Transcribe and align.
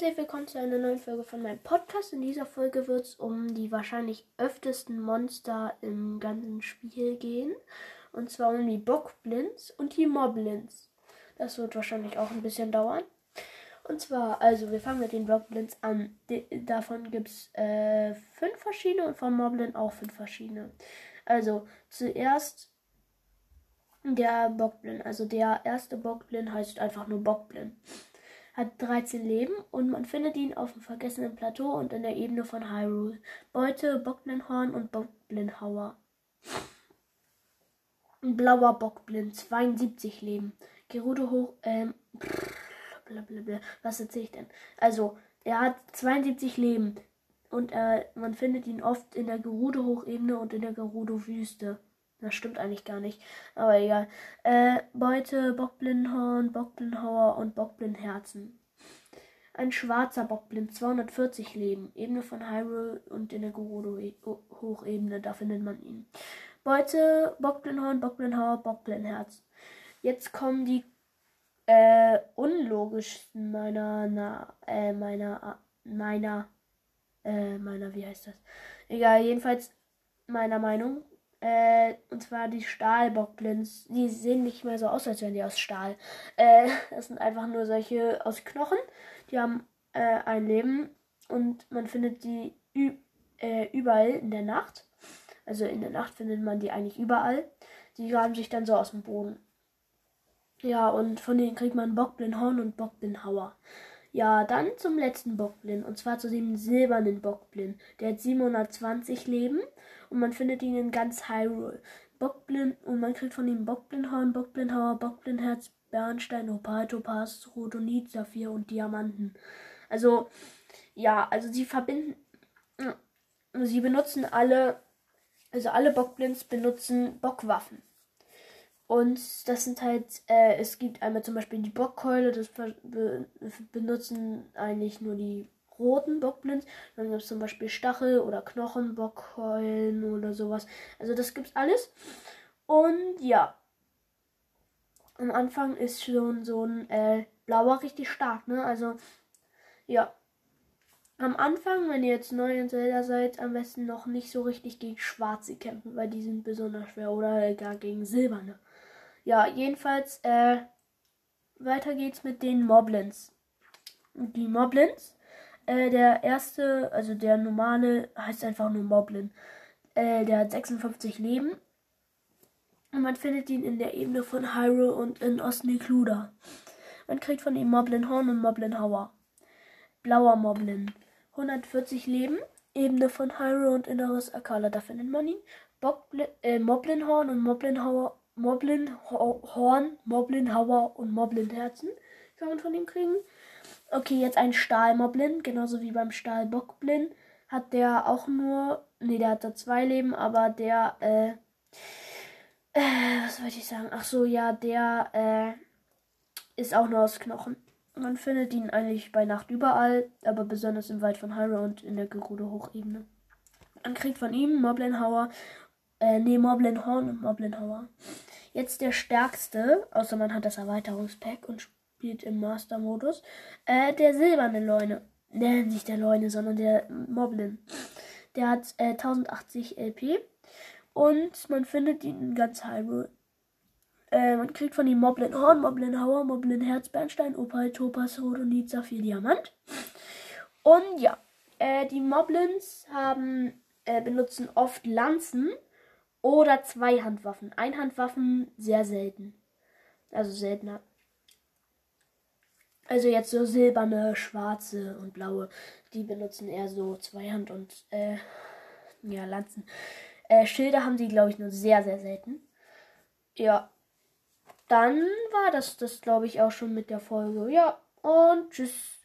herzlich 0.00 0.16
willkommen 0.16 0.48
zu 0.48 0.58
einer 0.58 0.78
neuen 0.78 0.98
Folge 0.98 1.24
von 1.24 1.42
meinem 1.42 1.58
Podcast. 1.58 2.14
In 2.14 2.22
dieser 2.22 2.46
Folge 2.46 2.86
wird 2.88 3.04
es 3.04 3.16
um 3.16 3.52
die 3.52 3.70
wahrscheinlich 3.70 4.26
öftesten 4.38 4.98
Monster 4.98 5.74
im 5.82 6.20
ganzen 6.20 6.62
Spiel 6.62 7.16
gehen. 7.16 7.54
Und 8.10 8.30
zwar 8.30 8.48
um 8.48 8.66
die 8.66 8.78
Bockblins 8.78 9.70
und 9.72 9.98
die 9.98 10.06
Moblins. 10.06 10.88
Das 11.36 11.58
wird 11.58 11.76
wahrscheinlich 11.76 12.16
auch 12.16 12.30
ein 12.30 12.40
bisschen 12.40 12.72
dauern. 12.72 13.02
Und 13.84 14.00
zwar, 14.00 14.40
also 14.40 14.70
wir 14.70 14.80
fangen 14.80 15.00
mit 15.00 15.12
den 15.12 15.26
Bockblins 15.26 15.76
an. 15.82 16.18
De 16.30 16.46
davon 16.64 17.10
gibt 17.10 17.28
es 17.28 17.50
äh, 17.52 18.14
fünf 18.14 18.56
verschiedene 18.56 19.06
und 19.06 19.18
von 19.18 19.34
Moblin 19.34 19.76
auch 19.76 19.92
fünf 19.92 20.14
verschiedene. 20.14 20.70
Also 21.26 21.66
zuerst 21.90 22.72
der 24.02 24.48
Bockblin. 24.48 25.02
Also 25.02 25.26
der 25.26 25.60
erste 25.64 25.98
Bockblin 25.98 26.54
heißt 26.54 26.78
einfach 26.78 27.06
nur 27.06 27.22
Bockblin 27.22 27.76
hat 28.60 28.80
13 28.82 29.26
Leben 29.26 29.54
und 29.70 29.90
man 29.90 30.04
findet 30.04 30.36
ihn 30.36 30.54
auf 30.54 30.74
dem 30.74 30.82
vergessenen 30.82 31.34
Plateau 31.34 31.72
und 31.72 31.92
in 31.92 32.02
der 32.02 32.16
Ebene 32.16 32.44
von 32.44 32.70
Hyrule. 32.70 33.18
Beute, 33.52 33.98
Bockblinhorn 33.98 34.74
und 34.74 34.92
Bockblinhauer. 34.92 35.96
Blauer 38.20 38.78
Bockblind, 38.78 39.34
72 39.34 40.20
Leben. 40.20 40.52
Gerudo 40.88 41.30
hoch, 41.30 41.54
ähm, 41.62 41.94
blablabla. 43.06 43.60
was 43.82 44.00
erzähle 44.00 44.24
ich 44.24 44.30
denn? 44.32 44.46
Also, 44.76 45.16
er 45.42 45.60
hat 45.60 45.76
72 45.92 46.58
Leben 46.58 46.96
und 47.48 47.72
äh, 47.72 48.04
man 48.14 48.34
findet 48.34 48.66
ihn 48.66 48.82
oft 48.82 49.14
in 49.14 49.26
der 49.26 49.38
Gerudo-Hochebene 49.38 50.38
und 50.38 50.52
in 50.52 50.60
der 50.62 50.72
Gerudo-Wüste. 50.72 51.78
Das 52.20 52.34
stimmt 52.34 52.58
eigentlich 52.58 52.84
gar 52.84 53.00
nicht. 53.00 53.20
Aber 53.54 53.78
egal. 53.78 54.08
Äh, 54.44 54.80
Beute, 54.92 55.54
Bockblindhorn, 55.54 56.52
Bockblindhauer 56.52 57.38
und 57.38 57.54
Bockblindherzen. 57.54 58.58
Ein 59.54 59.72
schwarzer 59.72 60.24
Bockblind, 60.24 60.74
240 60.74 61.54
Leben. 61.54 61.92
Ebene 61.94 62.22
von 62.22 62.50
Hyrule 62.50 63.00
und 63.08 63.32
in 63.32 63.42
der 63.42 63.50
Gerudo-Hochebene, 63.50 65.20
da 65.20 65.32
findet 65.32 65.62
man 65.62 65.82
ihn. 65.82 66.06
Beute, 66.62 67.36
Bockblindhorn, 67.40 68.00
Bockblindhauer, 68.00 68.62
Bockblindherz. 68.62 69.42
Jetzt 70.02 70.32
kommen 70.32 70.64
die 70.64 70.84
äh, 71.66 72.18
unlogischsten 72.36 73.50
meiner, 73.50 74.08
na, 74.08 74.54
äh, 74.66 74.92
meiner, 74.92 75.58
meiner, 75.84 76.48
äh, 77.24 77.58
meiner, 77.58 77.94
wie 77.94 78.06
heißt 78.06 78.28
das? 78.28 78.34
Egal, 78.88 79.22
jedenfalls 79.22 79.74
meiner 80.26 80.58
Meinung 80.58 81.02
äh, 81.40 81.94
und 82.10 82.22
zwar 82.22 82.48
die 82.48 82.62
Stahlbockblins. 82.62 83.84
Die 83.84 84.08
sehen 84.08 84.44
nicht 84.44 84.64
mehr 84.64 84.78
so 84.78 84.88
aus, 84.88 85.08
als 85.08 85.22
wären 85.22 85.34
die 85.34 85.42
aus 85.42 85.58
Stahl. 85.58 85.96
Äh, 86.36 86.68
das 86.90 87.08
sind 87.08 87.18
einfach 87.18 87.46
nur 87.46 87.66
solche 87.66 88.24
aus 88.24 88.44
Knochen. 88.44 88.78
Die 89.30 89.38
haben 89.38 89.66
äh, 89.92 90.20
ein 90.24 90.46
Leben 90.46 90.90
und 91.28 91.70
man 91.70 91.86
findet 91.86 92.24
die 92.24 92.54
äh, 93.38 93.68
überall 93.72 94.10
in 94.10 94.30
der 94.30 94.42
Nacht. 94.42 94.86
Also 95.46 95.64
in 95.64 95.80
der 95.80 95.90
Nacht 95.90 96.14
findet 96.14 96.40
man 96.42 96.60
die 96.60 96.70
eigentlich 96.70 96.98
überall. 96.98 97.44
Die 97.96 98.08
graben 98.08 98.34
sich 98.34 98.48
dann 98.48 98.66
so 98.66 98.74
aus 98.76 98.90
dem 98.92 99.02
Boden. 99.02 99.38
Ja, 100.62 100.90
und 100.90 101.20
von 101.20 101.38
denen 101.38 101.54
kriegt 101.54 101.74
man 101.74 101.94
Bockblinhorn 101.94 102.60
und 102.60 102.76
Bockblinhauer. 102.76 103.56
Ja, 104.12 104.44
dann 104.44 104.70
zum 104.76 104.98
letzten 104.98 105.36
Bockblin. 105.36 105.84
Und 105.84 105.98
zwar 105.98 106.18
zu 106.18 106.28
dem 106.28 106.56
silbernen 106.56 107.20
Bockblin. 107.20 107.78
Der 108.00 108.10
hat 108.10 108.20
720 108.20 109.26
Leben 109.26 109.60
und 110.08 110.18
man 110.18 110.32
findet 110.32 110.62
ihn 110.62 110.76
in 110.76 110.90
ganz 110.90 111.28
Hyrule. 111.28 111.80
Bockblin 112.18 112.76
und 112.84 113.00
man 113.00 113.14
kriegt 113.14 113.34
von 113.34 113.48
ihm 113.48 113.64
Bockblinhorn, 113.64 114.32
Bockblinhauer, 114.32 114.98
Bockblinherz, 114.98 115.70
Bernstein, 115.90 116.50
Opal, 116.50 116.86
Topaz, 116.86 117.48
Rhodonit, 117.56 118.10
Saphir 118.10 118.50
und 118.50 118.70
Diamanten. 118.70 119.34
Also, 119.88 120.28
ja, 120.94 121.26
also 121.30 121.50
sie 121.52 121.64
verbinden. 121.64 122.16
Sie 123.54 123.80
benutzen 123.80 124.24
alle. 124.24 124.80
Also 125.52 125.70
alle 125.70 125.92
Bockblins 125.92 126.44
benutzen 126.44 127.18
Bockwaffen. 127.20 127.82
Und 128.90 129.48
das 129.48 129.62
sind 129.66 129.82
halt, 129.82 130.20
äh, 130.26 130.56
es 130.56 130.80
gibt 130.80 131.00
einmal 131.00 131.22
zum 131.22 131.36
Beispiel 131.36 131.60
die 131.60 131.70
Bockkeule, 131.70 132.32
das 132.32 132.48
be 132.48 133.24
benutzen 133.70 134.50
eigentlich 134.54 135.00
nur 135.00 135.14
die 135.14 135.46
roten 135.78 136.18
Bockblins. 136.18 136.64
Dann 136.96 137.08
gibt 137.08 137.22
es 137.22 137.28
zum 137.28 137.38
Beispiel 137.38 137.68
Stachel 137.68 138.18
oder 138.18 138.42
Knochenbockheulen 138.42 140.12
oder 140.12 140.34
sowas. 140.34 140.66
Also 140.98 141.14
das 141.14 141.34
gibt's 141.34 141.54
alles. 141.54 141.92
Und 142.66 143.20
ja. 143.20 143.54
Am 145.18 145.30
Anfang 145.30 145.76
ist 145.76 146.02
schon 146.04 146.44
so 146.44 146.64
ein 146.66 146.90
äh, 146.90 147.26
blauer 147.46 147.82
richtig 147.84 148.10
stark, 148.10 148.48
ne? 148.48 148.64
Also, 148.64 148.96
ja. 149.86 150.12
Am 151.18 151.36
Anfang, 151.36 151.88
wenn 151.90 152.02
ihr 152.02 152.14
jetzt 152.14 152.32
neu 152.32 152.58
in 152.58 152.68
Zelda 152.68 153.04
seid, 153.04 153.38
am 153.38 153.52
besten 153.52 153.86
noch 153.86 154.06
nicht 154.06 154.32
so 154.32 154.42
richtig 154.42 154.80
gegen 154.80 154.98
Schwarze 154.98 155.54
kämpfen, 155.54 155.94
weil 155.94 156.08
die 156.08 156.22
sind 156.22 156.42
besonders 156.42 156.88
schwer. 156.88 157.12
Oder 157.12 157.54
gar 157.54 157.76
gegen 157.76 158.04
Silberne. 158.04 158.58
Ja, 159.24 159.46
jedenfalls, 159.46 160.18
äh, 160.22 160.58
weiter 161.58 161.94
geht's 161.94 162.24
mit 162.24 162.42
den 162.42 162.66
Moblins. 162.66 163.32
Die 164.14 164.48
Moblins 164.48 165.16
äh, 165.70 165.90
der 165.90 166.24
erste, 166.24 166.92
also 166.92 167.14
der 167.14 167.36
normale, 167.36 168.08
heißt 168.18 168.44
einfach 168.44 168.70
nur 168.70 168.82
Moblin. 168.82 169.32
Äh, 169.94 170.24
der 170.24 170.40
hat 170.40 170.50
56 170.50 171.18
Leben. 171.18 171.52
Und 172.92 173.02
man 173.02 173.14
findet 173.14 173.50
ihn 173.50 173.62
in 173.62 173.78
der 173.78 173.94
Ebene 173.94 174.24
von 174.24 174.56
Hyrule 174.56 174.92
und 174.92 175.22
in 175.22 175.40
Ostnekluda. 175.40 176.32
Man 177.06 177.20
kriegt 177.20 177.40
von 177.42 177.54
ihm 177.54 177.70
Moblin 177.70 178.08
Horn 178.08 178.30
und 178.30 178.38
Moblin 178.38 178.80
Hauer. 178.80 179.12
Blauer 180.02 180.36
Moblin. 180.36 180.92
140 181.32 182.06
Leben. 182.06 182.38
Ebene 182.74 183.08
von 183.08 183.38
Hyrule 183.38 183.70
und 183.70 183.86
Inneres 183.86 184.34
Akala. 184.34 184.70
Da 184.70 184.80
findet 184.80 185.08
man 185.08 185.28
ihn. 185.28 185.38
Bockblin, 185.80 186.26
äh, 186.42 186.58
Moblin 186.58 187.06
Horn 187.06 187.30
und 187.30 187.42
Moblin 187.42 187.84
Hauer. 187.84 188.19
Moblin 188.40 188.90
Horn, 189.10 189.98
Moblin 190.04 190.54
Hauer 190.54 190.98
und 190.98 191.12
Moblin 191.12 191.50
Herzen 191.50 191.88
kann 192.36 192.48
man 192.48 192.58
von 192.58 192.74
ihm 192.74 192.86
kriegen. 192.86 193.14
Okay, 193.90 194.20
jetzt 194.20 194.38
ein 194.38 194.52
Stahlmoblin, 194.52 195.42
genauso 195.42 195.80
wie 195.80 195.92
beim 195.92 196.10
Stahlbockblin. 196.10 197.10
Hat 197.48 197.72
der 197.72 198.06
auch 198.08 198.28
nur. 198.28 198.84
Ne, 199.00 199.18
der 199.18 199.30
hat 199.30 199.44
da 199.44 199.54
zwei 199.54 199.84
Leben, 199.84 200.14
aber 200.14 200.50
der, 200.50 200.96
äh, 201.00 201.30
äh, 202.72 203.22
was 203.24 203.42
wollte 203.42 203.58
ich 203.58 203.66
sagen? 203.66 203.88
Ach 203.90 204.04
so, 204.04 204.24
ja, 204.24 204.52
der, 204.52 205.10
äh, 205.12 206.60
ist 206.60 206.74
auch 206.74 206.88
nur 206.88 207.00
aus 207.00 207.18
Knochen. 207.18 207.56
Man 207.94 208.16
findet 208.16 208.54
ihn 208.54 208.70
eigentlich 208.70 209.12
bei 209.12 209.24
Nacht 209.24 209.50
überall, 209.50 210.08
aber 210.24 210.44
besonders 210.44 210.90
im 210.90 211.00
Wald 211.00 211.18
von 211.18 211.36
Hyrule 211.36 211.60
und 211.60 211.82
in 211.82 211.96
der 211.96 212.06
Gerudo 212.06 212.50
Hochebene. 212.50 213.04
Man 213.84 213.94
kriegt 213.94 214.18
von 214.18 214.32
ihm 214.32 214.60
Moblinhauer, 214.60 215.30
äh, 215.98 216.18
nee, 216.18 216.38
Moblinhorn 216.38 217.08
und 217.08 217.22
Moblinhauer. 217.22 217.88
Jetzt 218.52 218.80
der 218.80 218.92
stärkste, 218.92 219.86
außer 219.92 220.16
man 220.16 220.34
hat 220.34 220.44
das 220.44 220.58
Erweiterungspack 220.58 221.48
und 221.48 221.62
spielt 221.62 222.22
im 222.24 222.40
Master-Modus. 222.40 223.22
Äh, 223.64 223.94
der 223.94 224.14
silberne 224.14 224.64
Leune. 224.64 225.02
Ne, 225.32 225.64
nicht 225.64 225.86
der 225.86 225.96
Leune, 225.96 226.30
sondern 226.30 226.56
der 226.56 226.90
Moblin. 226.90 227.58
Der 228.34 228.48
hat 228.48 228.74
äh, 228.78 228.90
1080 228.90 229.78
LP. 229.78 230.18
Und 230.92 231.48
man 231.48 231.64
findet 231.64 232.02
ihn 232.02 232.34
ganz 232.34 232.64
Hyrule. 232.64 233.10
Äh, 234.10 234.36
man 234.36 234.52
kriegt 234.52 234.74
von 234.74 234.88
ihm 234.88 234.98
Moblin 234.98 235.34
Horn, 235.34 235.60
Moblin 235.60 236.00
Hauer, 236.00 236.24
Moblin 236.24 236.60
Herz, 236.60 236.88
Bernstein, 236.88 237.36
Opal, 237.36 237.70
Topaz, 237.70 238.18
Rhodonit, 238.20 238.68
Saphir, 238.68 239.02
Diamant. 239.02 239.52
Und 240.62 240.98
ja, 240.98 241.18
äh, 241.58 241.86
die 241.86 242.00
Moblins 242.00 242.86
haben, 242.92 243.62
äh, 243.84 244.02
benutzen 244.02 244.48
oft 244.54 244.84
Lanzen 244.84 245.50
oder 246.22 246.62
Zweihandwaffen. 246.62 247.52
Einhandwaffen 247.56 248.50
sehr 248.56 248.84
selten. 248.84 249.34
Also 250.10 250.30
seltener. 250.30 250.80
Also 252.88 253.08
jetzt 253.08 253.30
so 253.30 253.44
silberne, 253.44 254.16
schwarze 254.16 254.98
und 254.98 255.14
blaue, 255.14 255.48
die 255.92 256.02
benutzen 256.02 256.48
eher 256.48 256.68
so 256.68 256.96
Zweihand 256.96 257.50
und 257.52 257.84
äh, 257.90 258.16
ja, 259.02 259.24
Lanzen. 259.26 259.64
Äh, 260.28 260.44
Schilder 260.46 260.84
haben 260.84 260.98
sie, 260.98 261.08
glaube 261.08 261.30
ich, 261.30 261.38
nur 261.38 261.50
sehr, 261.50 261.82
sehr 261.84 261.98
selten. 261.98 262.40
Ja. 263.36 263.70
Dann 264.68 265.00
war 265.00 265.50
das 265.52 265.76
das, 265.76 266.00
glaube 266.00 266.26
ich, 266.26 266.40
auch 266.40 266.52
schon 266.52 266.74
mit 266.74 266.90
der 266.90 267.00
Folge. 267.00 267.52
Ja, 267.52 267.80
und 268.02 268.50
tschüss. 268.50 268.99